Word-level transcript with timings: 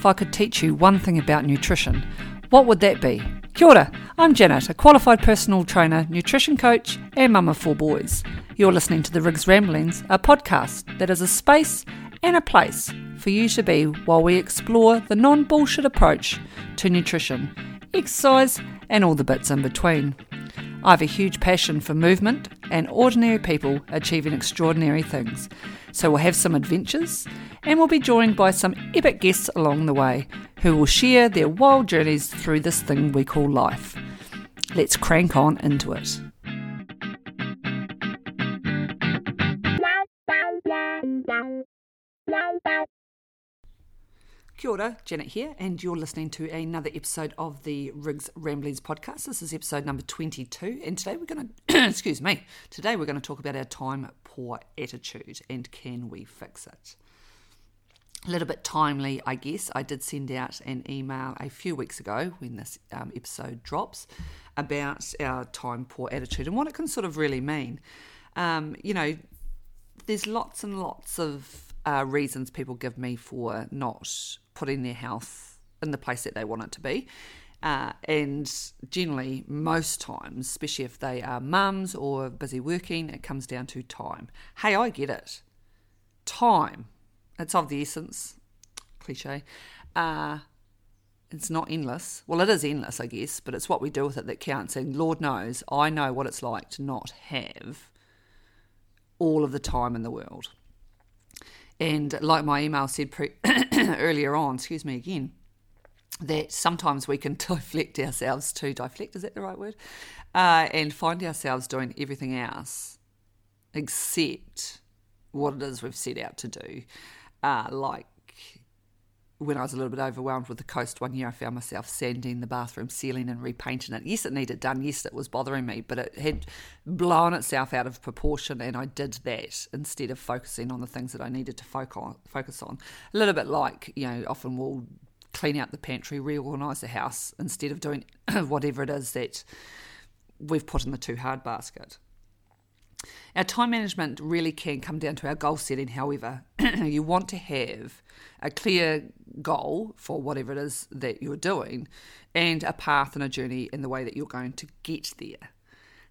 If 0.00 0.06
I 0.06 0.14
could 0.14 0.32
teach 0.32 0.62
you 0.62 0.74
one 0.74 0.98
thing 0.98 1.18
about 1.18 1.44
nutrition, 1.44 2.02
what 2.48 2.64
would 2.64 2.80
that 2.80 3.02
be? 3.02 3.22
Kia 3.52 3.68
ora, 3.68 3.92
I'm 4.16 4.32
Janet, 4.32 4.70
a 4.70 4.72
qualified 4.72 5.22
personal 5.22 5.62
trainer, 5.62 6.06
nutrition 6.08 6.56
coach, 6.56 6.98
and 7.18 7.34
mum 7.34 7.50
of 7.50 7.58
four 7.58 7.74
boys. 7.74 8.24
You're 8.56 8.72
listening 8.72 9.02
to 9.02 9.12
the 9.12 9.20
Rigs 9.20 9.46
Ramblings, 9.46 10.02
a 10.08 10.18
podcast 10.18 10.98
that 10.98 11.10
is 11.10 11.20
a 11.20 11.26
space 11.26 11.84
and 12.22 12.34
a 12.34 12.40
place 12.40 12.90
for 13.18 13.28
you 13.28 13.46
to 13.50 13.62
be 13.62 13.84
while 13.84 14.22
we 14.22 14.36
explore 14.36 15.00
the 15.00 15.16
non 15.16 15.44
bullshit 15.44 15.84
approach 15.84 16.40
to 16.76 16.88
nutrition, 16.88 17.54
exercise, 17.92 18.58
and 18.88 19.04
all 19.04 19.14
the 19.14 19.22
bits 19.22 19.50
in 19.50 19.60
between. 19.60 20.14
I 20.82 20.92
have 20.92 21.02
a 21.02 21.04
huge 21.04 21.40
passion 21.40 21.78
for 21.78 21.92
movement 21.92 22.48
and 22.70 22.88
ordinary 22.88 23.38
people 23.38 23.80
achieving 23.88 24.32
extraordinary 24.32 25.02
things. 25.02 25.48
So 25.92 26.10
we'll 26.10 26.18
have 26.18 26.36
some 26.36 26.54
adventures 26.54 27.26
and 27.62 27.78
we'll 27.78 27.88
be 27.88 27.98
joined 27.98 28.36
by 28.36 28.52
some 28.52 28.74
epic 28.94 29.20
guests 29.20 29.50
along 29.56 29.86
the 29.86 29.94
way 29.94 30.28
who 30.60 30.76
will 30.76 30.86
share 30.86 31.28
their 31.28 31.48
wild 31.48 31.88
journeys 31.88 32.28
through 32.28 32.60
this 32.60 32.82
thing 32.82 33.12
we 33.12 33.24
call 33.24 33.50
life. 33.50 33.96
Let's 34.74 34.96
crank 34.96 35.36
on 35.36 35.58
into 35.58 35.92
it. 35.92 36.20
Kia 44.60 44.72
ora, 44.72 44.98
Janet 45.06 45.28
here, 45.28 45.54
and 45.58 45.82
you're 45.82 45.96
listening 45.96 46.28
to 46.28 46.46
another 46.50 46.90
episode 46.94 47.32
of 47.38 47.62
the 47.62 47.92
Rigs 47.92 48.28
Ramblings 48.34 48.78
podcast. 48.78 49.24
This 49.24 49.40
is 49.40 49.54
episode 49.54 49.86
number 49.86 50.02
22, 50.02 50.82
and 50.84 50.98
today 50.98 51.16
we're 51.16 51.24
going 51.24 51.48
to, 51.68 51.88
excuse 51.88 52.20
me, 52.20 52.44
today 52.68 52.94
we're 52.94 53.06
going 53.06 53.16
to 53.16 53.22
talk 53.22 53.38
about 53.38 53.56
our 53.56 53.64
time 53.64 54.10
poor 54.22 54.60
attitude 54.76 55.40
and 55.48 55.70
can 55.70 56.10
we 56.10 56.24
fix 56.24 56.66
it. 56.66 56.94
A 58.28 58.30
little 58.30 58.46
bit 58.46 58.62
timely, 58.62 59.22
I 59.24 59.34
guess. 59.34 59.70
I 59.74 59.82
did 59.82 60.02
send 60.02 60.30
out 60.30 60.60
an 60.66 60.84
email 60.90 61.38
a 61.40 61.48
few 61.48 61.74
weeks 61.74 61.98
ago 61.98 62.34
when 62.40 62.56
this 62.56 62.78
um, 62.92 63.12
episode 63.16 63.62
drops 63.62 64.06
about 64.58 65.10
our 65.20 65.46
time 65.46 65.86
poor 65.86 66.10
attitude 66.12 66.46
and 66.46 66.54
what 66.54 66.66
it 66.66 66.74
can 66.74 66.86
sort 66.86 67.06
of 67.06 67.16
really 67.16 67.40
mean. 67.40 67.80
Um, 68.36 68.76
you 68.84 68.92
know, 68.92 69.16
there's 70.04 70.26
lots 70.26 70.62
and 70.62 70.78
lots 70.82 71.18
of 71.18 71.69
uh, 71.86 72.04
reasons 72.06 72.50
people 72.50 72.74
give 72.74 72.98
me 72.98 73.16
for 73.16 73.66
not 73.70 74.38
putting 74.54 74.82
their 74.82 74.94
health 74.94 75.58
in 75.82 75.90
the 75.90 75.98
place 75.98 76.24
that 76.24 76.34
they 76.34 76.44
want 76.44 76.62
it 76.62 76.72
to 76.72 76.80
be. 76.80 77.06
Uh, 77.62 77.92
and 78.04 78.50
generally, 78.88 79.44
most 79.46 80.00
times, 80.00 80.46
especially 80.46 80.84
if 80.84 80.98
they 80.98 81.20
are 81.22 81.40
mums 81.40 81.94
or 81.94 82.30
busy 82.30 82.58
working, 82.58 83.10
it 83.10 83.22
comes 83.22 83.46
down 83.46 83.66
to 83.66 83.82
time. 83.82 84.28
Hey, 84.58 84.74
I 84.74 84.88
get 84.88 85.10
it. 85.10 85.42
Time. 86.24 86.86
It's 87.38 87.54
of 87.54 87.68
the 87.68 87.82
essence. 87.82 88.36
Cliche. 88.98 89.44
Uh, 89.94 90.38
it's 91.30 91.50
not 91.50 91.70
endless. 91.70 92.22
Well, 92.26 92.40
it 92.40 92.48
is 92.48 92.64
endless, 92.64 92.98
I 92.98 93.06
guess, 93.06 93.40
but 93.40 93.54
it's 93.54 93.68
what 93.68 93.82
we 93.82 93.90
do 93.90 94.06
with 94.06 94.16
it 94.16 94.26
that 94.26 94.40
counts. 94.40 94.74
And 94.74 94.96
Lord 94.96 95.20
knows, 95.20 95.62
I 95.70 95.90
know 95.90 96.12
what 96.12 96.26
it's 96.26 96.42
like 96.42 96.70
to 96.70 96.82
not 96.82 97.10
have 97.28 97.90
all 99.18 99.44
of 99.44 99.52
the 99.52 99.58
time 99.58 99.94
in 99.94 100.02
the 100.02 100.10
world. 100.10 100.48
And 101.80 102.20
like 102.20 102.44
my 102.44 102.60
email 102.62 102.86
said 102.86 103.10
pre- 103.10 103.32
earlier 103.74 104.36
on, 104.36 104.56
excuse 104.56 104.84
me 104.84 104.96
again, 104.96 105.32
that 106.20 106.52
sometimes 106.52 107.08
we 107.08 107.16
can 107.16 107.34
deflect 107.38 107.98
ourselves 107.98 108.52
to 108.54 108.74
deflect, 108.74 109.16
is 109.16 109.22
that 109.22 109.34
the 109.34 109.40
right 109.40 109.58
word? 109.58 109.74
Uh, 110.34 110.68
and 110.72 110.92
find 110.92 111.24
ourselves 111.24 111.66
doing 111.66 111.94
everything 111.98 112.36
else 112.36 112.98
except 113.72 114.80
what 115.32 115.54
it 115.54 115.62
is 115.62 115.82
we've 115.82 115.96
set 115.96 116.18
out 116.18 116.36
to 116.36 116.48
do. 116.48 116.82
Uh, 117.42 117.66
like 117.70 118.06
when 119.40 119.56
I 119.56 119.62
was 119.62 119.72
a 119.72 119.76
little 119.76 119.88
bit 119.88 119.98
overwhelmed 119.98 120.48
with 120.48 120.58
the 120.58 120.64
coast 120.64 121.00
one 121.00 121.14
year, 121.14 121.28
I 121.28 121.30
found 121.30 121.54
myself 121.54 121.88
sanding 121.88 122.40
the 122.40 122.46
bathroom 122.46 122.90
ceiling 122.90 123.30
and 123.30 123.42
repainting 123.42 123.94
it. 123.94 124.02
Yes, 124.04 124.26
it 124.26 124.34
needed 124.34 124.60
done. 124.60 124.82
Yes, 124.82 125.06
it 125.06 125.14
was 125.14 125.28
bothering 125.28 125.64
me, 125.64 125.80
but 125.80 125.98
it 125.98 126.18
had 126.18 126.44
blown 126.84 127.32
itself 127.32 127.72
out 127.72 127.86
of 127.86 128.02
proportion, 128.02 128.60
and 128.60 128.76
I 128.76 128.84
did 128.84 129.14
that 129.24 129.66
instead 129.72 130.10
of 130.10 130.18
focusing 130.18 130.70
on 130.70 130.82
the 130.82 130.86
things 130.86 131.12
that 131.12 131.22
I 131.22 131.30
needed 131.30 131.56
to 131.56 131.64
focus 131.64 132.62
on. 132.62 132.78
A 133.14 133.18
little 133.18 133.32
bit 133.32 133.46
like, 133.46 133.90
you 133.96 134.06
know, 134.06 134.24
often 134.28 134.58
we'll 134.58 134.84
clean 135.32 135.56
out 135.56 135.70
the 135.70 135.78
pantry, 135.78 136.20
reorganise 136.20 136.82
the 136.82 136.88
house 136.88 137.34
instead 137.38 137.72
of 137.72 137.80
doing 137.80 138.04
whatever 138.48 138.82
it 138.82 138.90
is 138.90 139.12
that 139.12 139.42
we've 140.38 140.66
put 140.66 140.84
in 140.84 140.90
the 140.90 140.98
too 140.98 141.16
hard 141.16 141.42
basket. 141.42 141.96
Our 143.36 143.44
time 143.44 143.70
management 143.70 144.20
really 144.20 144.52
can 144.52 144.80
come 144.80 144.98
down 144.98 145.16
to 145.16 145.28
our 145.28 145.34
goal 145.34 145.56
setting, 145.56 145.88
however. 145.88 146.42
you 146.82 147.02
want 147.02 147.28
to 147.28 147.36
have 147.36 148.02
a 148.42 148.50
clear 148.50 149.04
goal 149.40 149.94
for 149.96 150.20
whatever 150.20 150.52
it 150.52 150.58
is 150.58 150.88
that 150.90 151.22
you're 151.22 151.36
doing 151.36 151.86
and 152.34 152.62
a 152.64 152.72
path 152.72 153.14
and 153.14 153.22
a 153.22 153.28
journey 153.28 153.68
in 153.72 153.82
the 153.82 153.88
way 153.88 154.04
that 154.04 154.16
you're 154.16 154.26
going 154.26 154.52
to 154.54 154.66
get 154.82 155.12
there. 155.18 155.50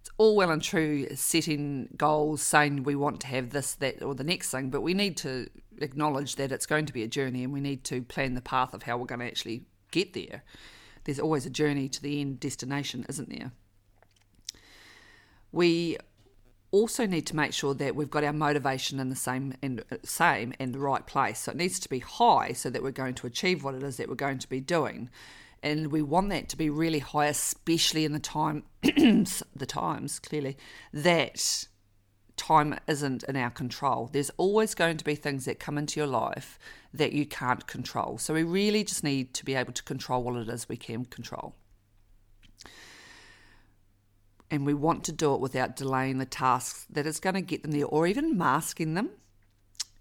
It's 0.00 0.10
all 0.16 0.34
well 0.34 0.50
and 0.50 0.62
true 0.62 1.08
setting 1.14 1.88
goals, 1.96 2.42
saying 2.42 2.84
we 2.84 2.94
want 2.94 3.20
to 3.20 3.26
have 3.26 3.50
this, 3.50 3.74
that, 3.76 4.02
or 4.02 4.14
the 4.14 4.24
next 4.24 4.50
thing, 4.50 4.70
but 4.70 4.80
we 4.80 4.94
need 4.94 5.16
to 5.18 5.48
acknowledge 5.78 6.36
that 6.36 6.52
it's 6.52 6.66
going 6.66 6.86
to 6.86 6.92
be 6.92 7.02
a 7.02 7.08
journey 7.08 7.44
and 7.44 7.52
we 7.52 7.60
need 7.60 7.84
to 7.84 8.02
plan 8.02 8.34
the 8.34 8.40
path 8.40 8.72
of 8.72 8.84
how 8.84 8.96
we're 8.96 9.06
going 9.06 9.20
to 9.20 9.26
actually 9.26 9.64
get 9.90 10.14
there. 10.14 10.42
There's 11.04 11.20
always 11.20 11.46
a 11.46 11.50
journey 11.50 11.88
to 11.88 12.02
the 12.02 12.20
end 12.20 12.40
destination, 12.40 13.04
isn't 13.08 13.28
there? 13.28 13.52
We 15.52 15.98
also 16.72 17.06
need 17.06 17.26
to 17.26 17.36
make 17.36 17.52
sure 17.52 17.74
that 17.74 17.96
we've 17.96 18.10
got 18.10 18.24
our 18.24 18.32
motivation 18.32 19.00
in 19.00 19.08
the 19.08 19.16
same 19.16 19.54
and 19.62 19.80
uh, 19.90 19.96
same 20.04 20.54
and 20.58 20.74
the 20.74 20.78
right 20.78 21.06
place. 21.06 21.40
So 21.40 21.52
it 21.52 21.56
needs 21.56 21.80
to 21.80 21.88
be 21.88 21.98
high 21.98 22.52
so 22.52 22.70
that 22.70 22.82
we're 22.82 22.90
going 22.90 23.14
to 23.14 23.26
achieve 23.26 23.64
what 23.64 23.74
it 23.74 23.82
is 23.82 23.96
that 23.96 24.08
we're 24.08 24.14
going 24.14 24.38
to 24.38 24.48
be 24.48 24.60
doing. 24.60 25.10
And 25.62 25.92
we 25.92 26.00
want 26.00 26.30
that 26.30 26.48
to 26.50 26.56
be 26.56 26.70
really 26.70 27.00
high, 27.00 27.26
especially 27.26 28.04
in 28.04 28.12
the 28.12 28.18
time 28.18 28.64
the 28.82 29.66
times, 29.66 30.18
clearly, 30.18 30.56
that 30.92 31.66
time 32.36 32.78
isn't 32.86 33.22
in 33.24 33.36
our 33.36 33.50
control. 33.50 34.08
There's 34.10 34.30
always 34.38 34.74
going 34.74 34.96
to 34.96 35.04
be 35.04 35.14
things 35.14 35.44
that 35.44 35.60
come 35.60 35.76
into 35.76 36.00
your 36.00 36.06
life 36.06 36.58
that 36.94 37.12
you 37.12 37.26
can't 37.26 37.66
control. 37.66 38.16
So 38.16 38.32
we 38.32 38.42
really 38.42 38.84
just 38.84 39.04
need 39.04 39.34
to 39.34 39.44
be 39.44 39.54
able 39.54 39.74
to 39.74 39.82
control 39.82 40.22
what 40.22 40.36
it 40.36 40.48
is 40.48 40.68
we 40.68 40.78
can 40.78 41.04
control 41.04 41.54
and 44.50 44.66
we 44.66 44.74
want 44.74 45.04
to 45.04 45.12
do 45.12 45.34
it 45.34 45.40
without 45.40 45.76
delaying 45.76 46.18
the 46.18 46.26
tasks 46.26 46.86
that 46.90 47.06
is 47.06 47.20
going 47.20 47.34
to 47.34 47.40
get 47.40 47.62
them 47.62 47.72
there 47.72 47.86
or 47.86 48.06
even 48.06 48.36
masking 48.36 48.94
them 48.94 49.10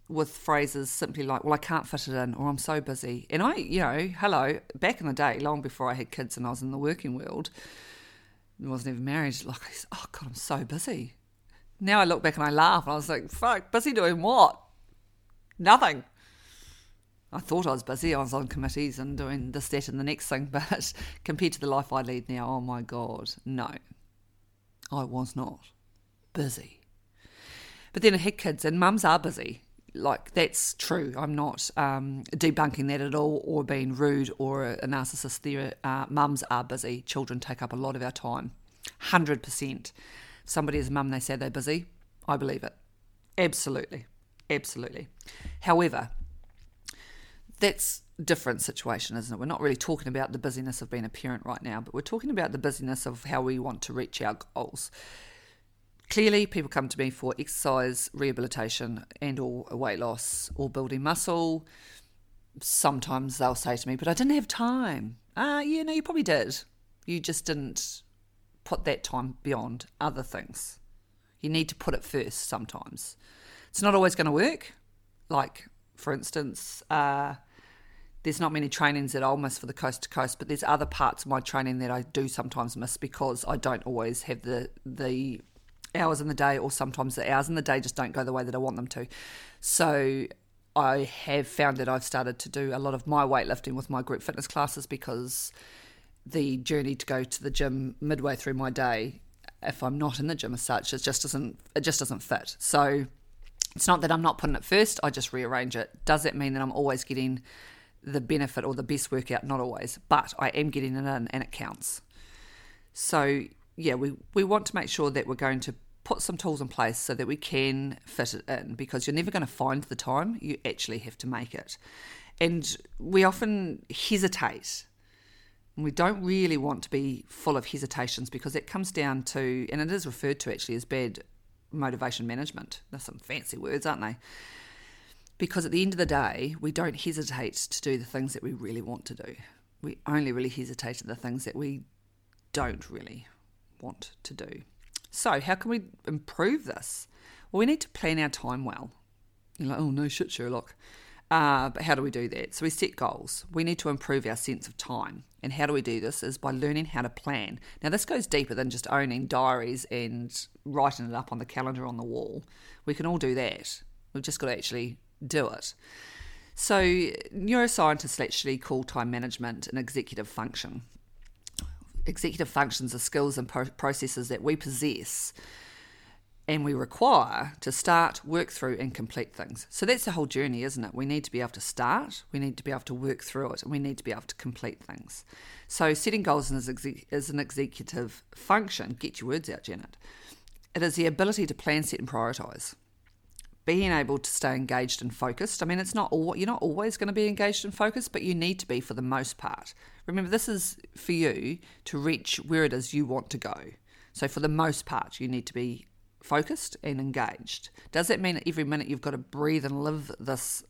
with 0.07 0.31
phrases 0.31 0.89
simply 0.89 1.23
like, 1.23 1.43
well, 1.43 1.53
I 1.53 1.57
can't 1.57 1.87
fit 1.87 2.07
it 2.07 2.15
in 2.15 2.33
or 2.33 2.49
I'm 2.49 2.57
so 2.57 2.81
busy. 2.81 3.27
And 3.29 3.43
I, 3.43 3.55
you 3.55 3.79
know, 3.79 4.09
hello, 4.17 4.59
back 4.75 4.99
in 4.99 5.07
the 5.07 5.13
day, 5.13 5.37
long 5.39 5.61
before 5.61 5.89
I 5.89 5.93
had 5.93 6.09
kids 6.09 6.35
and 6.35 6.47
I 6.47 6.49
was 6.49 6.63
in 6.63 6.71
the 6.71 6.77
working 6.79 7.15
world, 7.15 7.51
I 8.63 8.67
wasn't 8.67 8.95
even 8.95 9.05
married, 9.05 9.45
like, 9.45 9.61
oh 9.91 10.05
God, 10.11 10.27
I'm 10.27 10.33
so 10.33 10.65
busy. 10.65 11.13
Now 11.79 11.99
I 11.99 12.05
look 12.05 12.23
back 12.23 12.35
and 12.35 12.45
I 12.45 12.49
laugh 12.49 12.85
and 12.85 12.93
I 12.93 12.95
was 12.95 13.07
like, 13.07 13.31
fuck, 13.31 13.71
busy 13.71 13.93
doing 13.93 14.21
what? 14.21 14.59
Nothing. 15.59 16.03
I 17.31 17.39
thought 17.39 17.67
I 17.67 17.71
was 17.71 17.83
busy. 17.83 18.15
I 18.15 18.19
was 18.19 18.33
on 18.33 18.47
committees 18.47 18.97
and 18.97 19.15
doing 19.15 19.51
this, 19.51 19.67
that, 19.69 19.87
and 19.87 19.99
the 19.99 20.03
next 20.03 20.27
thing. 20.27 20.45
But 20.51 20.93
compared 21.23 21.53
to 21.53 21.59
the 21.59 21.67
life 21.67 21.93
I 21.93 22.01
lead 22.01 22.27
now, 22.27 22.49
oh 22.49 22.61
my 22.61 22.81
God, 22.81 23.31
no, 23.45 23.69
I 24.91 25.03
was 25.03 25.35
not 25.35 25.59
busy. 26.33 26.79
But 27.93 28.01
then 28.01 28.13
I 28.13 28.17
had 28.17 28.37
kids, 28.37 28.65
and 28.65 28.79
mums 28.79 29.03
are 29.03 29.19
busy. 29.19 29.61
Like, 29.93 30.33
that's 30.33 30.75
true. 30.75 31.13
I'm 31.17 31.33
not 31.33 31.69
um, 31.75 32.23
debunking 32.31 32.87
that 32.89 33.01
at 33.01 33.15
all 33.15 33.41
or 33.43 33.63
being 33.63 33.95
rude 33.95 34.31
or 34.37 34.65
a, 34.65 34.87
narcissist 34.87 35.41
there. 35.41 35.73
Uh, 35.83 36.05
mums 36.09 36.43
are 36.51 36.63
busy. 36.63 37.01
Children 37.01 37.39
take 37.39 37.61
up 37.61 37.73
a 37.73 37.75
lot 37.75 37.95
of 37.95 38.03
our 38.03 38.11
time. 38.11 38.51
100%. 39.05 39.91
Somebody 40.45 40.77
is 40.77 40.89
a 40.89 40.91
mum, 40.91 41.09
they 41.09 41.19
say 41.19 41.35
they're 41.35 41.49
busy. 41.49 41.87
I 42.27 42.37
believe 42.37 42.63
it. 42.63 42.73
Absolutely. 43.37 44.05
Absolutely. 44.49 45.07
However, 45.61 46.09
that's 47.59 48.01
different 48.23 48.61
situation, 48.61 49.17
isn't 49.17 49.33
it? 49.33 49.39
We're 49.39 49.45
not 49.45 49.61
really 49.61 49.75
talking 49.75 50.07
about 50.07 50.31
the 50.31 50.39
busyness 50.39 50.81
of 50.81 50.89
being 50.89 51.05
a 51.05 51.09
parent 51.09 51.45
right 51.45 51.61
now, 51.61 51.81
but 51.81 51.93
we're 51.93 52.01
talking 52.01 52.29
about 52.29 52.51
the 52.51 52.57
busyness 52.57 53.05
of 53.05 53.23
how 53.25 53.41
we 53.41 53.59
want 53.59 53.81
to 53.83 53.93
reach 53.93 54.21
our 54.21 54.37
goals. 54.53 54.91
Clearly, 56.09 56.45
people 56.45 56.69
come 56.69 56.89
to 56.89 56.97
me 56.97 57.09
for 57.11 57.35
exercise, 57.37 58.09
rehabilitation, 58.13 59.05
and 59.21 59.39
or 59.39 59.65
weight 59.71 59.99
loss 59.99 60.51
or 60.55 60.69
building 60.69 61.03
muscle. 61.03 61.65
Sometimes 62.61 63.37
they'll 63.37 63.55
say 63.55 63.77
to 63.77 63.87
me, 63.87 63.95
"But 63.95 64.07
I 64.07 64.13
didn't 64.13 64.33
have 64.33 64.47
time." 64.47 65.17
Ah, 65.37 65.57
uh, 65.57 65.59
yeah, 65.59 65.83
no, 65.83 65.93
you 65.93 66.01
probably 66.01 66.23
did. 66.23 66.63
You 67.05 67.19
just 67.19 67.45
didn't 67.45 68.01
put 68.63 68.85
that 68.85 69.03
time 69.03 69.37
beyond 69.43 69.85
other 70.01 70.23
things. 70.23 70.79
You 71.41 71.49
need 71.49 71.69
to 71.69 71.75
put 71.75 71.93
it 71.93 72.03
first 72.03 72.47
sometimes. 72.47 73.15
It's 73.69 73.81
not 73.81 73.95
always 73.95 74.15
going 74.15 74.25
to 74.25 74.31
work. 74.31 74.73
Like, 75.29 75.67
for 75.95 76.11
instance, 76.11 76.83
uh, 76.89 77.35
there's 78.23 78.39
not 78.39 78.51
many 78.51 78.67
trainings 78.67 79.13
that 79.13 79.23
I'll 79.23 79.37
miss 79.37 79.57
for 79.57 79.65
the 79.65 79.73
coast 79.73 80.03
to 80.03 80.09
coast, 80.09 80.39
but 80.39 80.47
there's 80.47 80.63
other 80.63 80.85
parts 80.85 81.23
of 81.23 81.29
my 81.29 81.39
training 81.39 81.79
that 81.79 81.91
I 81.91 82.01
do 82.01 82.27
sometimes 82.27 82.75
miss 82.75 82.97
because 82.97 83.45
I 83.47 83.57
don't 83.57 83.83
always 83.83 84.23
have 84.23 84.41
the 84.41 84.69
the 84.85 85.41
hours 85.95 86.21
in 86.21 86.27
the 86.27 86.33
day, 86.33 86.57
or 86.57 86.69
sometimes 86.69 87.15
the 87.15 87.31
hours 87.31 87.49
in 87.49 87.55
the 87.55 87.61
day 87.61 87.79
just 87.79 87.95
don't 87.95 88.11
go 88.11 88.23
the 88.23 88.33
way 88.33 88.43
that 88.43 88.53
I 88.53 88.57
want 88.57 88.75
them 88.75 88.87
to. 88.87 89.07
So 89.61 90.27
I 90.75 90.99
have 91.25 91.47
found 91.47 91.77
that 91.77 91.89
I've 91.89 92.03
started 92.03 92.39
to 92.39 92.49
do 92.49 92.71
a 92.73 92.79
lot 92.79 92.93
of 92.93 93.07
my 93.07 93.23
weightlifting 93.23 93.73
with 93.73 93.89
my 93.89 94.01
group 94.01 94.21
fitness 94.21 94.47
classes 94.47 94.85
because 94.85 95.51
the 96.25 96.57
journey 96.57 96.95
to 96.95 97.05
go 97.05 97.23
to 97.23 97.43
the 97.43 97.49
gym 97.49 97.95
midway 98.01 98.35
through 98.35 98.53
my 98.53 98.69
day, 98.69 99.21
if 99.63 99.81
I'm 99.81 99.97
not 99.97 100.19
in 100.19 100.27
the 100.27 100.35
gym 100.35 100.53
as 100.53 100.61
such, 100.61 100.93
it 100.93 101.01
just 101.01 101.21
doesn't 101.21 101.59
it 101.75 101.81
just 101.81 101.99
doesn't 101.99 102.19
fit. 102.19 102.55
So 102.59 103.07
it's 103.75 103.87
not 103.87 104.01
that 104.01 104.11
I'm 104.11 104.21
not 104.21 104.37
putting 104.37 104.55
it 104.55 104.65
first, 104.65 104.99
I 105.03 105.09
just 105.09 105.31
rearrange 105.31 105.75
it. 105.75 105.89
Does 106.05 106.23
that 106.23 106.35
mean 106.35 106.53
that 106.53 106.61
I'm 106.61 106.71
always 106.71 107.03
getting 107.03 107.41
the 108.03 108.21
benefit 108.21 108.63
or 108.63 108.73
the 108.73 108.83
best 108.83 109.11
workout? 109.11 109.43
Not 109.43 109.59
always, 109.59 109.99
but 110.09 110.33
I 110.39 110.49
am 110.49 110.69
getting 110.69 110.95
it 110.95 110.99
in 110.99 111.07
and 111.07 111.43
it 111.43 111.51
counts. 111.51 112.01
So 112.93 113.43
yeah, 113.75 113.95
we, 113.95 114.13
we 114.33 114.43
want 114.43 114.65
to 114.67 114.75
make 114.75 114.89
sure 114.89 115.09
that 115.09 115.25
we're 115.25 115.35
going 115.35 115.61
to 115.61 115.75
put 116.03 116.21
some 116.21 116.37
tools 116.37 116.59
in 116.59 116.67
place 116.67 116.97
so 116.97 117.13
that 117.13 117.27
we 117.27 117.37
can 117.37 117.97
fit 118.05 118.33
it 118.33 118.43
in 118.49 118.73
because 118.73 119.05
you're 119.05 119.15
never 119.15 119.31
going 119.31 119.45
to 119.45 119.47
find 119.47 119.83
the 119.83 119.95
time, 119.95 120.37
you 120.41 120.57
actually 120.65 120.99
have 120.99 121.17
to 121.19 121.27
make 121.27 121.53
it. 121.53 121.77
And 122.41 122.77
we 122.97 123.23
often 123.23 123.85
hesitate. 123.89 124.85
And 125.75 125.85
we 125.85 125.91
don't 125.91 126.23
really 126.23 126.57
want 126.57 126.83
to 126.83 126.89
be 126.89 127.25
full 127.27 127.55
of 127.55 127.67
hesitations 127.67 128.29
because 128.29 128.55
it 128.55 128.67
comes 128.67 128.91
down 128.91 129.23
to, 129.23 129.67
and 129.71 129.79
it 129.81 129.91
is 129.91 130.05
referred 130.05 130.39
to 130.41 130.51
actually 130.51 130.75
as 130.75 130.83
bad 130.83 131.19
motivation 131.71 132.27
management. 132.27 132.81
They're 132.91 132.99
some 132.99 133.19
fancy 133.19 133.57
words, 133.57 133.85
aren't 133.85 134.01
they? 134.01 134.17
Because 135.39 135.65
at 135.65 135.71
the 135.71 135.81
end 135.81 135.93
of 135.93 135.97
the 135.97 136.05
day, 136.05 136.55
we 136.61 136.71
don't 136.71 136.99
hesitate 136.99 137.55
to 137.55 137.81
do 137.81 137.97
the 137.97 138.05
things 138.05 138.33
that 138.33 138.43
we 138.43 138.53
really 138.53 138.81
want 138.81 139.05
to 139.05 139.15
do. 139.15 139.35
We 139.81 139.97
only 140.05 140.31
really 140.31 140.49
hesitate 140.49 141.01
at 141.01 141.07
the 141.07 141.15
things 141.15 141.45
that 141.45 141.55
we 141.55 141.81
don't 142.53 142.87
really 142.89 143.25
want 143.81 144.11
to 144.23 144.33
do. 144.33 144.61
So, 145.09 145.39
how 145.39 145.55
can 145.55 145.71
we 145.71 145.81
improve 146.05 146.65
this? 146.65 147.07
Well, 147.51 147.59
we 147.59 147.65
need 147.65 147.81
to 147.81 147.89
plan 147.89 148.19
our 148.19 148.29
time 148.29 148.65
well. 148.65 148.91
You're 149.57 149.69
like, 149.69 149.79
oh, 149.79 149.89
no 149.89 150.07
shit, 150.07 150.29
Sherlock. 150.29 150.75
Uh, 151.31 151.69
but 151.69 151.83
how 151.83 151.95
do 151.95 152.01
we 152.01 152.11
do 152.11 152.27
that? 152.27 152.55
So 152.55 152.63
we 152.63 152.69
set 152.69 152.95
goals. 152.95 153.45
We 153.51 153.63
need 153.63 153.77
to 153.79 153.89
improve 153.89 154.25
our 154.25 154.35
sense 154.35 154.67
of 154.67 154.75
time. 154.77 155.23
And 155.43 155.53
how 155.53 155.67
do 155.67 155.73
we 155.73 155.81
do 155.81 155.99
this? 155.99 156.23
Is 156.23 156.37
by 156.37 156.51
learning 156.51 156.85
how 156.85 157.03
to 157.03 157.09
plan. 157.09 157.59
Now, 157.81 157.89
this 157.89 158.05
goes 158.05 158.27
deeper 158.27 158.55
than 158.55 158.69
just 158.69 158.87
owning 158.89 159.27
diaries 159.27 159.85
and 159.85 160.35
writing 160.65 161.07
it 161.07 161.13
up 161.13 161.31
on 161.31 161.39
the 161.39 161.45
calendar 161.45 161.85
on 161.85 161.97
the 161.97 162.03
wall. 162.03 162.43
We 162.85 162.93
can 162.93 163.05
all 163.05 163.17
do 163.17 163.35
that. 163.35 163.81
We've 164.13 164.23
just 164.23 164.39
got 164.39 164.47
to 164.47 164.57
actually 164.57 164.97
do 165.25 165.47
it. 165.47 165.73
So, 166.55 166.81
neuroscientists 166.83 168.23
actually 168.23 168.57
call 168.57 168.83
time 168.83 169.09
management 169.11 169.67
an 169.67 169.77
executive 169.77 170.27
function. 170.27 170.81
Executive 172.05 172.49
functions 172.49 172.93
are 172.93 172.99
skills 172.99 173.37
and 173.37 173.47
processes 173.47 174.27
that 174.29 174.43
we 174.43 174.55
possess 174.55 175.33
and 176.49 176.65
we 176.65 176.73
require 176.73 177.53
to 177.59 177.71
start, 177.71 178.25
work 178.25 178.51
through, 178.51 178.75
and 178.79 178.91
complete 178.91 179.35
things. 179.35 179.67
So 179.69 179.85
that's 179.85 180.05
the 180.05 180.13
whole 180.13 180.25
journey, 180.25 180.63
isn't 180.63 180.83
it? 180.83 180.95
We 180.95 181.05
need 181.05 181.23
to 181.25 181.31
be 181.31 181.41
able 181.41 181.51
to 181.51 181.61
start, 181.61 182.23
we 182.31 182.39
need 182.39 182.57
to 182.57 182.63
be 182.63 182.71
able 182.71 182.81
to 182.81 182.95
work 182.95 183.23
through 183.23 183.51
it, 183.53 183.61
and 183.61 183.71
we 183.71 183.77
need 183.77 183.99
to 183.99 184.03
be 184.03 184.09
able 184.09 184.23
to 184.23 184.33
complete 184.33 184.83
things. 184.83 185.25
So 185.67 185.93
setting 185.93 186.23
goals 186.23 186.49
is, 186.49 186.67
is 187.11 187.29
an 187.29 187.39
executive 187.39 188.23
function. 188.33 188.97
Get 188.99 189.21
your 189.21 189.27
words 189.27 189.47
out, 189.47 189.61
Janet. 189.65 189.95
It 190.73 190.81
is 190.81 190.95
the 190.95 191.05
ability 191.05 191.45
to 191.45 191.53
plan, 191.53 191.83
set, 191.83 191.99
and 191.99 192.09
prioritise. 192.09 192.73
Being 193.69 193.91
able 193.91 194.17
to 194.17 194.31
stay 194.31 194.55
engaged 194.55 195.03
and 195.03 195.15
focused. 195.15 195.61
I 195.61 195.67
mean, 195.67 195.77
it's 195.77 195.93
not 195.93 196.11
all, 196.11 196.35
you're 196.35 196.47
not 196.47 196.63
always 196.63 196.97
going 196.97 197.05
to 197.05 197.13
be 197.13 197.27
engaged 197.27 197.63
and 197.63 197.71
focused, 197.71 198.11
but 198.11 198.23
you 198.23 198.33
need 198.33 198.57
to 198.61 198.67
be 198.67 198.79
for 198.79 198.95
the 198.95 199.03
most 199.03 199.37
part. 199.37 199.75
Remember, 200.07 200.27
this 200.27 200.49
is 200.49 200.75
for 200.97 201.11
you 201.11 201.59
to 201.85 201.99
reach 201.99 202.37
where 202.37 202.65
it 202.65 202.73
is 202.73 202.95
you 202.95 203.05
want 203.05 203.29
to 203.29 203.37
go. 203.37 203.53
So, 204.11 204.27
for 204.27 204.39
the 204.39 204.47
most 204.49 204.87
part, 204.87 205.19
you 205.19 205.27
need 205.27 205.45
to 205.45 205.53
be 205.53 205.85
focused 206.23 206.77
and 206.81 206.99
engaged. 206.99 207.69
Does 207.91 208.07
that 208.07 208.19
mean 208.19 208.33
that 208.33 208.47
every 208.47 208.63
minute 208.63 208.87
you've 208.87 209.01
got 209.01 209.11
to 209.11 209.19
breathe 209.19 209.65
and 209.65 209.83
live 209.83 210.11
this, 210.19 210.63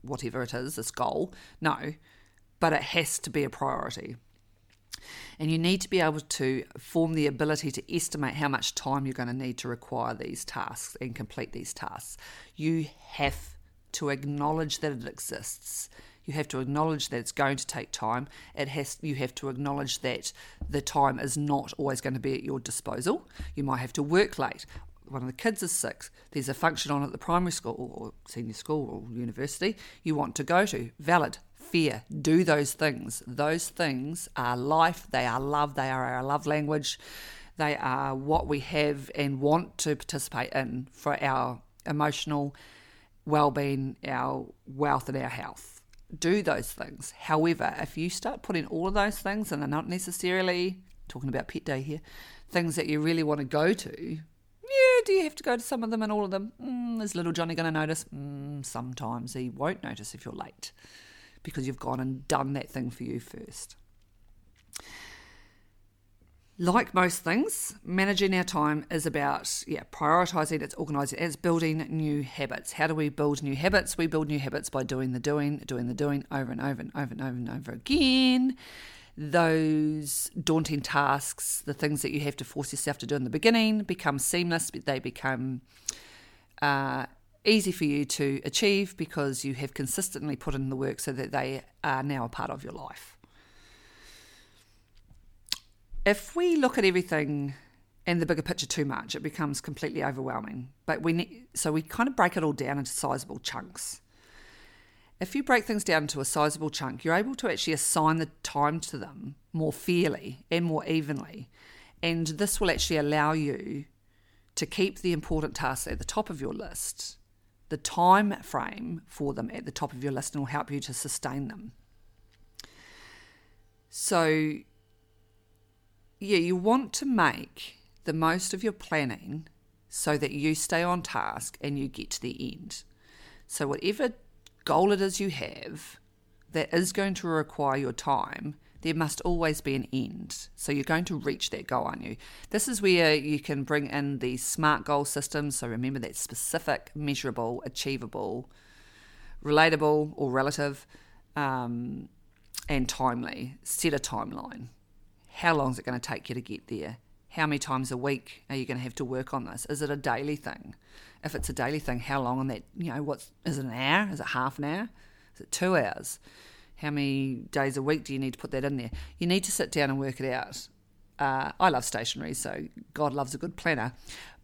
whatever 0.00 0.42
it 0.42 0.54
is, 0.54 0.76
this 0.76 0.90
goal? 0.90 1.34
No, 1.60 1.76
but 2.60 2.72
it 2.72 2.82
has 2.82 3.18
to 3.18 3.28
be 3.28 3.44
a 3.44 3.50
priority. 3.50 4.16
And 5.38 5.50
you 5.50 5.58
need 5.58 5.80
to 5.82 5.90
be 5.90 6.00
able 6.00 6.20
to 6.20 6.64
form 6.76 7.14
the 7.14 7.26
ability 7.26 7.70
to 7.72 7.94
estimate 7.94 8.34
how 8.34 8.48
much 8.48 8.74
time 8.74 9.06
you're 9.06 9.12
going 9.12 9.28
to 9.28 9.34
need 9.34 9.58
to 9.58 9.68
require 9.68 10.14
these 10.14 10.44
tasks 10.44 10.96
and 11.00 11.14
complete 11.14 11.52
these 11.52 11.72
tasks. 11.72 12.16
You 12.56 12.86
have 13.10 13.56
to 13.92 14.10
acknowledge 14.10 14.80
that 14.80 14.92
it 14.92 15.06
exists. 15.06 15.88
You 16.24 16.34
have 16.34 16.48
to 16.48 16.60
acknowledge 16.60 17.08
that 17.08 17.18
it's 17.18 17.32
going 17.32 17.56
to 17.56 17.66
take 17.66 17.90
time. 17.90 18.28
It 18.54 18.68
has 18.68 18.98
you 19.00 19.14
have 19.14 19.34
to 19.36 19.48
acknowledge 19.48 20.00
that 20.00 20.32
the 20.68 20.82
time 20.82 21.18
is 21.18 21.38
not 21.38 21.72
always 21.78 22.02
going 22.02 22.14
to 22.14 22.20
be 22.20 22.34
at 22.34 22.42
your 22.42 22.60
disposal. 22.60 23.26
You 23.54 23.64
might 23.64 23.78
have 23.78 23.94
to 23.94 24.02
work 24.02 24.38
late 24.38 24.66
one 25.10 25.22
of 25.22 25.26
the 25.26 25.32
kids 25.32 25.62
is 25.62 25.72
sick, 25.72 26.04
there's 26.32 26.48
a 26.48 26.54
function 26.54 26.92
on 26.92 27.02
at 27.02 27.12
the 27.12 27.18
primary 27.18 27.52
school 27.52 27.92
or 27.94 28.12
senior 28.30 28.54
school 28.54 29.06
or 29.08 29.16
university 29.16 29.76
you 30.02 30.14
want 30.14 30.34
to 30.36 30.44
go 30.44 30.66
to. 30.66 30.90
Valid. 30.98 31.38
Fear. 31.70 32.04
Do 32.22 32.44
those 32.44 32.72
things. 32.72 33.22
Those 33.26 33.68
things 33.68 34.26
are 34.36 34.56
life, 34.56 35.06
they 35.10 35.26
are 35.26 35.38
love, 35.38 35.74
they 35.74 35.90
are 35.90 36.14
our 36.14 36.22
love 36.22 36.46
language, 36.46 36.98
they 37.58 37.76
are 37.76 38.14
what 38.14 38.46
we 38.46 38.60
have 38.60 39.10
and 39.14 39.38
want 39.38 39.76
to 39.78 39.94
participate 39.94 40.50
in 40.54 40.88
for 40.92 41.22
our 41.22 41.60
emotional 41.84 42.56
well 43.26 43.50
being, 43.50 43.96
our 44.06 44.46
wealth, 44.66 45.10
and 45.10 45.18
our 45.18 45.28
health. 45.28 45.82
Do 46.18 46.42
those 46.42 46.72
things. 46.72 47.12
However, 47.18 47.74
if 47.78 47.98
you 47.98 48.08
start 48.08 48.40
putting 48.40 48.64
all 48.66 48.88
of 48.88 48.94
those 48.94 49.18
things 49.18 49.52
and 49.52 49.60
they're 49.60 49.68
not 49.68 49.86
necessarily 49.86 50.78
talking 51.06 51.28
about 51.28 51.48
pet 51.48 51.66
day 51.66 51.82
here, 51.82 52.00
things 52.48 52.76
that 52.76 52.86
you 52.86 53.00
really 53.00 53.22
want 53.22 53.40
to 53.40 53.44
go 53.44 53.74
to, 53.74 54.12
yeah, 54.12 55.04
do 55.04 55.12
you 55.12 55.24
have 55.24 55.34
to 55.34 55.42
go 55.42 55.56
to 55.56 55.62
some 55.62 55.84
of 55.84 55.90
them 55.90 56.02
and 56.02 56.10
all 56.10 56.24
of 56.24 56.30
them? 56.30 56.52
Mm, 56.62 57.02
is 57.02 57.14
little 57.14 57.32
Johnny 57.32 57.54
going 57.54 57.64
to 57.66 57.70
notice? 57.70 58.06
Mm, 58.14 58.64
sometimes 58.64 59.34
he 59.34 59.50
won't 59.50 59.82
notice 59.82 60.14
if 60.14 60.24
you're 60.24 60.32
late 60.32 60.72
because 61.50 61.66
you've 61.66 61.78
gone 61.78 62.00
and 62.00 62.26
done 62.28 62.52
that 62.54 62.68
thing 62.68 62.90
for 62.90 63.04
you 63.04 63.20
first. 63.20 63.76
Like 66.60 66.92
most 66.92 67.20
things, 67.20 67.76
managing 67.84 68.34
our 68.34 68.42
time 68.42 68.84
is 68.90 69.06
about 69.06 69.62
yeah, 69.68 69.84
prioritizing, 69.92 70.60
it's 70.60 70.74
organizing, 70.74 71.20
it's 71.20 71.36
building 71.36 71.86
new 71.88 72.24
habits. 72.24 72.72
How 72.72 72.88
do 72.88 72.96
we 72.96 73.10
build 73.10 73.44
new 73.44 73.54
habits? 73.54 73.96
We 73.96 74.08
build 74.08 74.26
new 74.26 74.40
habits 74.40 74.68
by 74.68 74.82
doing 74.82 75.12
the 75.12 75.20
doing, 75.20 75.58
doing 75.58 75.86
the 75.86 75.94
doing 75.94 76.24
over 76.32 76.50
and 76.50 76.60
over 76.60 76.80
and 76.80 76.90
over 76.96 77.12
and 77.12 77.20
over 77.20 77.28
and 77.28 77.48
over 77.48 77.72
again 77.72 78.56
those 79.18 80.30
daunting 80.40 80.80
tasks, 80.80 81.62
the 81.66 81.74
things 81.74 82.02
that 82.02 82.12
you 82.12 82.20
have 82.20 82.36
to 82.36 82.44
force 82.44 82.72
yourself 82.72 82.98
to 82.98 83.06
do 83.06 83.16
in 83.16 83.24
the 83.24 83.30
beginning, 83.30 83.82
become 83.82 84.16
seamless. 84.16 84.70
They 84.70 85.00
become 85.00 85.60
uh, 86.62 87.06
easy 87.44 87.72
for 87.72 87.84
you 87.84 88.04
to 88.04 88.40
achieve 88.44 88.96
because 88.96 89.44
you 89.44 89.54
have 89.54 89.74
consistently 89.74 90.36
put 90.36 90.54
in 90.54 90.70
the 90.70 90.76
work 90.76 91.00
so 91.00 91.12
that 91.12 91.32
they 91.32 91.62
are 91.82 92.02
now 92.02 92.24
a 92.24 92.28
part 92.28 92.50
of 92.50 92.62
your 92.62 92.72
life. 92.72 93.16
If 96.04 96.34
we 96.34 96.56
look 96.56 96.78
at 96.78 96.84
everything 96.84 97.54
and 98.06 98.20
the 98.20 98.26
bigger 98.26 98.42
picture 98.42 98.66
too 98.66 98.84
much, 98.84 99.14
it 99.14 99.20
becomes 99.22 99.60
completely 99.60 100.02
overwhelming. 100.02 100.70
But 100.86 101.02
we 101.02 101.12
need, 101.12 101.46
so 101.54 101.72
we 101.72 101.82
kind 101.82 102.08
of 102.08 102.16
break 102.16 102.36
it 102.36 102.42
all 102.42 102.52
down 102.52 102.78
into 102.78 102.90
sizable 102.90 103.38
chunks 103.38 104.00
if 105.20 105.34
you 105.34 105.42
break 105.42 105.64
things 105.64 105.84
down 105.84 106.02
into 106.02 106.20
a 106.20 106.24
sizable 106.24 106.70
chunk, 106.70 107.04
you're 107.04 107.14
able 107.14 107.34
to 107.36 107.50
actually 107.50 107.72
assign 107.72 108.18
the 108.18 108.28
time 108.42 108.80
to 108.80 108.98
them 108.98 109.34
more 109.52 109.72
fairly 109.72 110.44
and 110.50 110.64
more 110.64 110.84
evenly. 110.86 111.48
And 112.02 112.26
this 112.26 112.60
will 112.60 112.70
actually 112.70 112.98
allow 112.98 113.32
you 113.32 113.86
to 114.54 114.66
keep 114.66 115.00
the 115.00 115.12
important 115.12 115.54
tasks 115.54 115.88
at 115.88 115.98
the 115.98 116.04
top 116.04 116.30
of 116.30 116.40
your 116.40 116.52
list, 116.52 117.17
the 117.68 117.76
time 117.76 118.34
frame 118.42 119.02
for 119.06 119.34
them 119.34 119.50
at 119.52 119.64
the 119.64 119.70
top 119.70 119.92
of 119.92 120.02
your 120.02 120.12
list, 120.12 120.34
and 120.34 120.42
will 120.42 120.46
help 120.46 120.70
you 120.70 120.80
to 120.80 120.94
sustain 120.94 121.48
them. 121.48 121.72
So, 123.90 124.54
yeah, 126.18 126.38
you 126.38 126.56
want 126.56 126.92
to 126.94 127.06
make 127.06 127.76
the 128.04 128.12
most 128.12 128.54
of 128.54 128.62
your 128.62 128.72
planning 128.72 129.48
so 129.88 130.16
that 130.18 130.32
you 130.32 130.54
stay 130.54 130.82
on 130.82 131.02
task 131.02 131.58
and 131.60 131.78
you 131.78 131.88
get 131.88 132.10
to 132.10 132.22
the 132.22 132.52
end. 132.52 132.84
So, 133.46 133.66
whatever 133.66 134.12
goal 134.64 134.92
it 134.92 135.00
is 135.00 135.20
you 135.20 135.30
have 135.30 135.98
that 136.52 136.72
is 136.72 136.92
going 136.92 137.14
to 137.14 137.28
require 137.28 137.76
your 137.76 137.92
time, 137.92 138.56
there 138.82 138.94
must 138.94 139.20
always 139.22 139.60
be 139.60 139.74
an 139.74 139.88
end. 139.92 140.48
So 140.56 140.72
you're 140.72 140.84
going 140.84 141.04
to 141.06 141.16
reach 141.16 141.50
that 141.50 141.66
goal, 141.66 141.84
aren't 141.84 142.04
you? 142.04 142.16
This 142.50 142.68
is 142.68 142.80
where 142.80 143.14
you 143.14 143.40
can 143.40 143.64
bring 143.64 143.88
in 143.88 144.18
the 144.18 144.36
SMART 144.36 144.84
goal 144.84 145.04
system. 145.04 145.50
So 145.50 145.68
remember 145.68 145.98
that 146.00 146.16
specific, 146.16 146.90
measurable, 146.94 147.62
achievable, 147.66 148.50
relatable 149.44 150.12
or 150.16 150.30
relative, 150.30 150.86
um, 151.36 152.08
and 152.68 152.88
timely. 152.88 153.56
Set 153.62 153.94
a 153.94 153.98
timeline. 153.98 154.68
How 155.34 155.54
long 155.54 155.72
is 155.72 155.78
it 155.78 155.84
going 155.84 155.98
to 155.98 156.08
take 156.08 156.28
you 156.28 156.34
to 156.34 156.40
get 156.40 156.68
there? 156.68 156.98
How 157.30 157.46
many 157.46 157.58
times 157.58 157.92
a 157.92 157.96
week 157.96 158.44
are 158.48 158.56
you 158.56 158.64
going 158.64 158.78
to 158.78 158.82
have 158.82 158.94
to 158.96 159.04
work 159.04 159.32
on 159.34 159.44
this? 159.44 159.66
Is 159.66 159.82
it 159.82 159.90
a 159.90 159.96
daily 159.96 160.36
thing? 160.36 160.74
if 161.24 161.34
it's 161.34 161.48
a 161.48 161.52
daily 161.52 161.78
thing, 161.78 162.00
how 162.00 162.20
long 162.20 162.38
on 162.38 162.46
that, 162.48 162.62
you 162.76 162.92
know, 162.92 163.02
what's, 163.02 163.30
is 163.44 163.58
it 163.58 163.64
an 163.64 163.72
hour? 163.72 164.08
Is 164.12 164.20
it 164.20 164.28
half 164.28 164.58
an 164.58 164.64
hour? 164.64 164.88
Is 165.34 165.40
it 165.40 165.50
two 165.50 165.76
hours? 165.76 166.18
How 166.78 166.90
many 166.90 167.42
days 167.50 167.76
a 167.76 167.82
week 167.82 168.04
do 168.04 168.12
you 168.12 168.18
need 168.18 168.34
to 168.34 168.38
put 168.38 168.50
that 168.52 168.64
in 168.64 168.76
there? 168.76 168.90
You 169.18 169.26
need 169.26 169.44
to 169.44 169.52
sit 169.52 169.70
down 169.70 169.90
and 169.90 169.98
work 169.98 170.20
it 170.20 170.32
out. 170.32 170.68
Uh, 171.18 171.50
I 171.58 171.68
love 171.68 171.84
stationery, 171.84 172.34
so 172.34 172.68
God 172.94 173.12
loves 173.12 173.34
a 173.34 173.38
good 173.38 173.56
planner. 173.56 173.92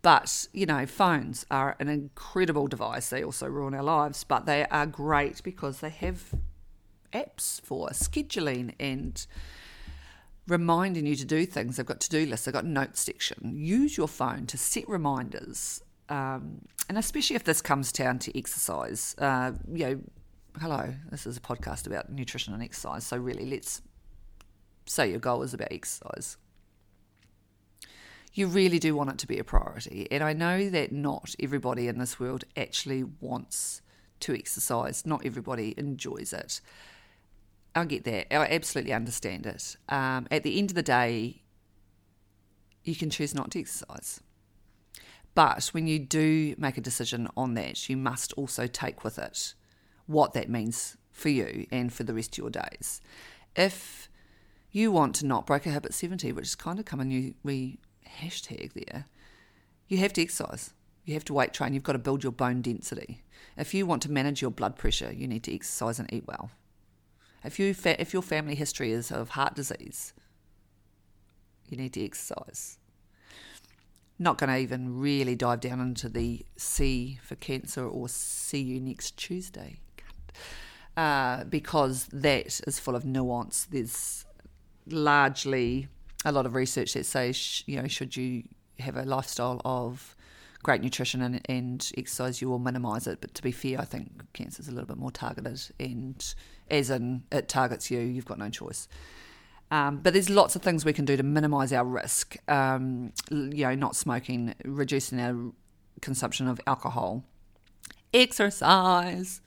But, 0.03 0.49
you 0.53 0.67
know, 0.67 0.85
phones 0.85 1.47
are 1.51 1.77
an 1.79 1.89
incredible 1.89 2.67
device. 2.67 3.09
They 3.09 3.23
also 3.23 3.47
ruin 3.47 3.75
our 3.75 3.83
lives, 3.83 4.25
but 4.25 4.47
they 4.47 4.67
are 4.67 4.85
great 4.85 5.43
because 5.43 5.81
they 5.81 5.91
have 5.91 6.35
apps 7.13 7.61
for 7.63 7.89
scheduling 7.91 8.75
and 8.79 9.25
reminding 10.49 11.07
you 11.07 11.17
to 11.17 11.25
do 11.25 11.47
things. 11.47 11.77
They've 11.77 11.87
got 11.87 12.01
to 12.01 12.11
do 12.11 12.27
lists, 12.27 12.45
they've 12.45 12.53
got 12.53 12.67
notes 12.67 13.01
section. 13.01 13.53
Use 13.57 13.97
your 13.97 14.09
phone 14.09 14.47
to 14.47 14.59
set 14.59 14.89
reminders. 14.89 15.83
Um, 16.09 16.63
and 16.89 16.99
especially 16.99 17.37
if 17.37 17.45
this 17.45 17.63
comes 17.63 17.93
down 17.93 18.19
to 18.19 18.39
exercise, 18.39 19.15
uh, 19.19 19.53
you 19.73 19.87
know, 19.87 20.01
hello, 20.61 20.95
this 21.11 21.27
is 21.27 21.37
a 21.37 21.41
podcast 21.41 21.87
about 21.87 22.11
nutrition 22.11 22.55
and 22.55 22.63
exercise. 22.63 23.05
So, 23.05 23.17
really, 23.17 23.47
let's 23.47 23.83
say 24.87 25.11
your 25.11 25.19
goal 25.19 25.43
is 25.43 25.55
about 25.55 25.69
exercise. 25.73 26.37
You 28.33 28.47
really 28.49 28.79
do 28.79 28.97
want 28.97 29.11
it 29.11 29.19
to 29.19 29.27
be 29.27 29.39
a 29.39 29.45
priority. 29.45 30.09
And 30.11 30.23
I 30.23 30.33
know 30.33 30.69
that 30.71 30.93
not 30.93 31.35
everybody 31.41 31.87
in 31.87 31.99
this 31.99 32.19
world 32.19 32.45
actually 32.57 33.05
wants 33.21 33.81
to 34.21 34.35
exercise, 34.35 35.07
not 35.07 35.25
everybody 35.25 35.75
enjoys 35.77 36.33
it. 36.33 36.61
I 37.77 37.85
get 37.85 38.05
that. 38.05 38.35
I 38.35 38.47
absolutely 38.47 38.93
understand 38.93 39.47
it. 39.47 39.77
Um, 39.89 40.27
at 40.31 40.43
the 40.43 40.59
end 40.59 40.71
of 40.71 40.75
the 40.75 40.83
day, 40.83 41.43
you 42.83 42.95
can 42.95 43.11
choose 43.11 43.35
not 43.35 43.51
to 43.53 43.61
exercise. 43.61 44.21
But 45.35 45.67
when 45.69 45.89
you 45.89 45.99
do 45.99 46.55
make 46.59 46.79
a 46.79 46.81
decision 46.81 47.29
on 47.37 47.55
that, 47.55 47.89
you 47.89 47.97
must 47.97 48.33
also 48.35 48.67
take 48.69 49.03
with 49.03 49.19
it 49.19 49.55
what 50.07 50.33
that 50.35 50.49
means 50.49 50.97
for 51.11 51.29
you 51.29 51.67
and 51.71 51.93
for 51.93 52.05
the 52.05 52.15
rest 52.15 52.35
of 52.35 52.39
your 52.39 52.51
days. 52.51 53.01
If 53.57 54.09
you 54.71 54.91
want 54.91 55.15
to 55.17 55.27
not 55.27 55.47
break 55.47 55.67
a 55.67 55.71
habit 55.71 55.95
70, 55.95 56.33
which 56.33 56.47
is 56.47 56.55
kind 56.55 56.79
of 56.79 56.85
come 56.85 57.01
a 57.01 57.05
new 57.05 57.35
wee 57.43 57.79
hashtag 58.21 58.73
there, 58.73 59.07
you 59.89 59.99
have 59.99 60.13
to 60.15 60.23
exercise. 60.23 60.75
You 61.05 61.15
have 61.15 61.25
to 61.27 61.35
weight 61.35 61.53
train. 61.53 61.75
You've 61.75 61.83
got 61.83 61.93
to 61.93 61.99
build 61.99 62.23
your 62.23 62.33
bone 62.33 62.63
density. 62.63 63.23
If 63.57 63.75
you 63.75 63.87
want 63.87 64.03
to 64.03 64.11
manage 64.11 64.41
your 64.41 64.51
blood 64.51 64.77
pressure, 64.77 65.13
you 65.13 65.29
need 65.29 65.45
to 65.45 65.55
exercise 65.55 65.99
and 65.99 66.13
eat 66.13 66.27
well. 66.27 66.51
If 67.45 67.59
you 67.59 67.75
fa- 67.75 68.01
if 68.01 68.13
your 68.13 68.23
family 68.23 68.55
history 68.55 68.91
is 68.91 69.13
of 69.13 69.31
heart 69.31 69.55
disease, 69.55 70.15
you 71.69 71.77
need 71.77 71.93
to 71.93 72.05
exercise. 72.05 72.79
Not 74.19 74.39
going 74.39 74.49
to 74.49 74.57
even 74.57 74.99
really 74.99 75.37
dive 75.37 75.61
down 75.61 75.81
into 75.81 76.09
the 76.09 76.47
C 76.57 77.19
for 77.23 77.35
cancer 77.35 77.87
or 77.87 78.09
see 78.09 78.61
you 78.61 78.81
next 78.81 79.17
Tuesday, 79.17 79.81
uh, 80.97 81.45
because 81.45 82.07
that 82.13 82.61
is 82.67 82.79
full 82.79 82.97
of 82.97 83.05
nuance. 83.05 83.67
There's 83.71 84.25
largely 84.87 85.89
a 86.25 86.33
lot 86.33 86.47
of 86.47 86.55
research 86.55 86.95
that 86.95 87.07
says 87.07 87.63
you 87.67 87.81
know 87.81 87.89
should 87.89 88.17
you 88.17 88.45
have 88.79 88.97
a 88.97 89.05
lifestyle 89.05 89.61
of 89.65 90.15
great 90.65 90.83
nutrition 90.83 91.23
and, 91.23 91.41
and 91.49 91.93
exercise, 91.97 92.41
you 92.43 92.49
will 92.49 92.59
minimise 92.59 93.07
it. 93.07 93.21
But 93.21 93.35
to 93.35 93.43
be 93.43 93.53
fair, 93.53 93.81
I 93.81 93.85
think 93.85 94.25
cancer 94.33 94.61
is 94.61 94.67
a 94.67 94.73
little 94.73 94.89
bit 94.89 94.97
more 94.97 95.13
targeted, 95.13 95.61
and 95.79 96.35
as 96.69 96.91
in 96.91 97.23
it 97.31 97.49
targets 97.49 97.91
you, 97.93 98.01
you've 98.01 98.25
got 98.25 98.39
no 98.39 98.49
choice. 98.49 98.89
Um, 99.71 99.99
but 99.99 100.13
there's 100.13 100.31
lots 100.31 100.57
of 100.57 100.63
things 100.63 100.85
we 100.85 100.93
can 100.93 101.05
do 101.05 101.17
to 101.17 101.23
minimise 101.23 101.73
our 101.73 101.85
risk. 101.85 102.37
Um, 102.49 103.13
you 103.31 103.65
know, 103.67 103.75
not 103.75 103.95
smoking, 103.95 104.55
reducing 104.65 105.21
our 105.21 105.53
consumption 106.01 106.49
of 106.49 106.61
alcohol, 106.67 107.25
exercise. 108.13 109.41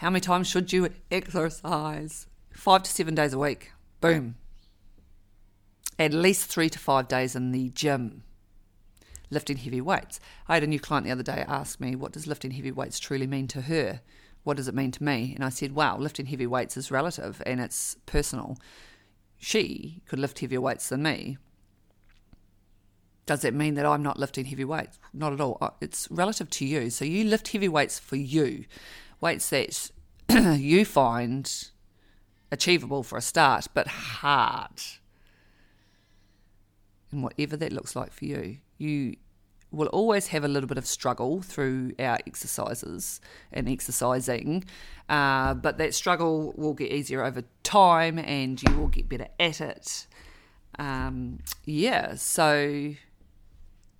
How 0.00 0.08
many 0.08 0.22
times 0.22 0.46
should 0.46 0.72
you 0.72 0.88
exercise? 1.10 2.26
Five 2.54 2.84
to 2.84 2.90
seven 2.90 3.14
days 3.14 3.34
a 3.34 3.38
week. 3.38 3.72
Boom. 4.00 4.36
At 5.98 6.14
least 6.14 6.46
three 6.46 6.70
to 6.70 6.78
five 6.78 7.06
days 7.06 7.36
in 7.36 7.52
the 7.52 7.68
gym 7.68 8.22
lifting 9.28 9.58
heavy 9.58 9.82
weights. 9.82 10.18
I 10.48 10.54
had 10.54 10.64
a 10.64 10.66
new 10.66 10.80
client 10.80 11.04
the 11.04 11.12
other 11.12 11.22
day 11.22 11.44
ask 11.46 11.80
me, 11.80 11.94
What 11.94 12.12
does 12.12 12.26
lifting 12.26 12.52
heavy 12.52 12.72
weights 12.72 12.98
truly 12.98 13.26
mean 13.26 13.46
to 13.48 13.60
her? 13.60 14.00
What 14.42 14.56
does 14.56 14.68
it 14.68 14.74
mean 14.74 14.90
to 14.92 15.04
me? 15.04 15.34
And 15.34 15.44
I 15.44 15.50
said, 15.50 15.72
Wow, 15.72 15.98
lifting 15.98 16.24
heavy 16.24 16.46
weights 16.46 16.78
is 16.78 16.90
relative 16.90 17.42
and 17.44 17.60
it's 17.60 17.98
personal. 18.06 18.56
She 19.36 20.00
could 20.08 20.18
lift 20.18 20.38
heavier 20.38 20.62
weights 20.62 20.88
than 20.88 21.02
me. 21.02 21.36
Does 23.26 23.42
that 23.42 23.52
mean 23.52 23.74
that 23.74 23.84
I'm 23.84 24.02
not 24.02 24.18
lifting 24.18 24.46
heavy 24.46 24.64
weights? 24.64 24.98
Not 25.12 25.34
at 25.34 25.42
all. 25.42 25.58
Uh, 25.60 25.70
it's 25.82 26.08
relative 26.10 26.48
to 26.48 26.64
you. 26.64 26.88
So 26.88 27.04
you 27.04 27.24
lift 27.24 27.48
heavy 27.48 27.68
weights 27.68 27.98
for 27.98 28.16
you, 28.16 28.64
weights 29.20 29.48
that 29.50 29.90
you 30.58 30.84
find 30.84 31.70
achievable 32.52 33.02
for 33.02 33.18
a 33.18 33.22
start, 33.22 33.68
but 33.74 33.86
hard. 33.86 34.80
And 37.10 37.22
whatever 37.22 37.56
that 37.56 37.72
looks 37.72 37.96
like 37.96 38.12
for 38.12 38.24
you 38.24 38.58
you 38.80 39.14
will 39.70 39.88
always 39.88 40.28
have 40.28 40.42
a 40.42 40.48
little 40.48 40.66
bit 40.66 40.78
of 40.78 40.86
struggle 40.86 41.42
through 41.42 41.92
our 42.00 42.18
exercises 42.26 43.20
and 43.52 43.68
exercising, 43.68 44.64
uh, 45.08 45.54
but 45.54 45.78
that 45.78 45.94
struggle 45.94 46.52
will 46.56 46.74
get 46.74 46.90
easier 46.90 47.22
over 47.22 47.44
time 47.62 48.18
and 48.18 48.60
you 48.62 48.76
will 48.76 48.88
get 48.88 49.08
better 49.08 49.28
at 49.38 49.60
it. 49.60 50.08
Um, 50.78 51.40
yeah, 51.66 52.14
so 52.14 52.94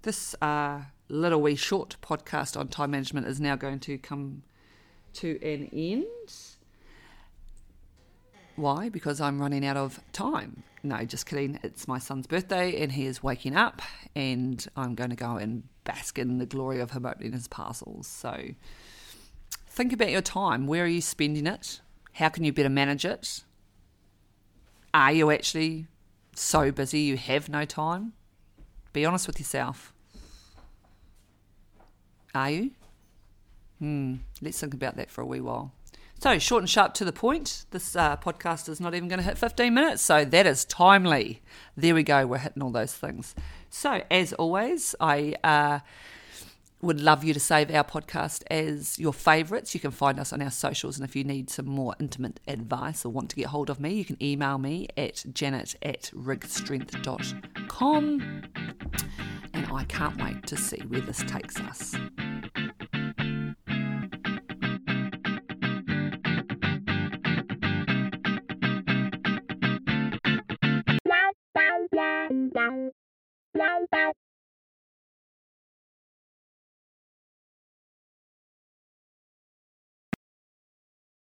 this 0.03 0.35
uh, 0.43 0.81
little 1.09 1.41
wee 1.41 1.55
short 1.55 1.97
podcast 2.03 2.59
on 2.59 2.67
time 2.67 2.91
management 2.93 3.29
is 3.29 3.39
now 3.39 3.55
going 3.55 3.79
to 3.81 3.99
come 3.99 4.43
to 5.15 5.39
an 5.43 5.69
end. 5.73 6.07
Why? 8.57 8.89
Because 8.89 9.21
I'm 9.21 9.41
running 9.41 9.65
out 9.65 9.77
of 9.77 10.01
time. 10.13 10.63
No, 10.83 11.05
just 11.05 11.27
kidding. 11.27 11.59
It's 11.63 11.87
my 11.87 11.99
son's 11.99 12.27
birthday 12.27 12.83
and 12.83 12.93
he 12.93 13.07
is 13.07 13.23
waking 13.23 13.57
up, 13.57 13.83
and 14.15 14.67
I'm 14.77 14.95
going 14.95 15.11
to 15.11 15.17
go 15.17 15.37
and 15.37 15.65
bask 15.85 16.19
in 16.19 16.39
the 16.39 16.47
glory 16.47 16.81
of 16.81 16.91
him 16.91 17.07
opening 17.07 17.33
his 17.33 17.49
parcels. 17.49 18.07
So 18.07 18.49
think 19.69 19.93
about 19.93 20.11
your 20.11 20.23
time. 20.23 20.67
Where 20.67 20.85
are 20.85 20.89
you 20.89 21.01
spending 21.01 21.47
it? 21.47 21.81
How 22.13 22.29
can 22.29 22.45
you 22.45 22.53
better 22.53 22.69
manage 22.69 23.05
it? 23.05 23.45
Are 24.93 25.13
you 25.13 25.31
actually 25.31 25.87
so 26.35 26.73
busy 26.73 27.01
you 27.01 27.17
have 27.17 27.49
no 27.49 27.65
time? 27.65 28.13
Be 28.93 29.05
honest 29.05 29.27
with 29.27 29.39
yourself. 29.39 29.93
Are 32.35 32.51
you? 32.51 32.71
Hmm, 33.81 34.17
let's 34.41 34.61
think 34.61 34.75
about 34.75 34.97
that 34.97 35.11
for 35.11 35.23
a 35.23 35.27
wee 35.27 35.41
while. 35.41 35.73
So, 36.21 36.39
short 36.39 36.63
and 36.63 36.69
sharp 36.69 36.93
to 36.95 37.05
the 37.07 37.13
point. 37.13 37.65
This 37.71 37.97
uh, 37.97 38.19
podcast 38.19 38.69
is 38.69 38.79
not 38.79 38.95
even 38.95 39.09
going 39.09 39.21
to 39.21 39.25
hit 39.25 39.39
15 39.39 39.73
minutes, 39.73 40.03
so 40.03 40.23
that 40.23 40.47
is 40.47 40.67
timely. 40.67 41.41
There 41.79 41.95
we 41.95 42.03
go, 42.03 42.27
we're 42.27 42.39
hitting 42.39 42.63
all 42.63 42.71
those 42.71 42.93
things. 42.93 43.35
So, 43.71 44.03
as 44.11 44.35
always, 44.35 44.95
I 45.01 45.35
uh, 45.43 45.79
would 46.83 47.01
love 47.01 47.25
you 47.25 47.33
to 47.33 47.41
save 47.41 47.75
our 47.75 47.85
podcast 47.85 48.43
as 48.51 48.99
your 48.99 49.15
favourites. 49.15 49.73
You 49.73 49.81
can 49.81 49.93
find 49.93 50.21
us 50.21 50.31
on 50.31 50.43
our 50.43 50.51
socials, 50.51 50.99
and 50.99 51.09
if 51.09 51.17
you 51.17 51.25
need 51.25 51.49
some 51.49 51.65
more 51.65 51.95
intimate 51.99 52.39
advice 52.47 53.07
or 53.07 53.09
want 53.09 53.31
to 53.31 53.37
get 53.37 53.47
hold 53.47 53.71
of 53.71 53.81
me, 53.81 53.95
you 53.95 54.05
can 54.05 54.23
email 54.23 54.59
me 54.59 54.89
at 54.99 55.25
janet 55.33 55.75
at 55.81 56.11
rigstrength.com. 56.15 58.43
And 59.55 59.67
I 59.73 59.85
can't 59.85 60.23
wait 60.23 60.47
to 60.49 60.59
see 60.59 60.83
where 60.89 61.01
this 61.01 61.25
takes 61.27 61.59
us. 61.61 61.95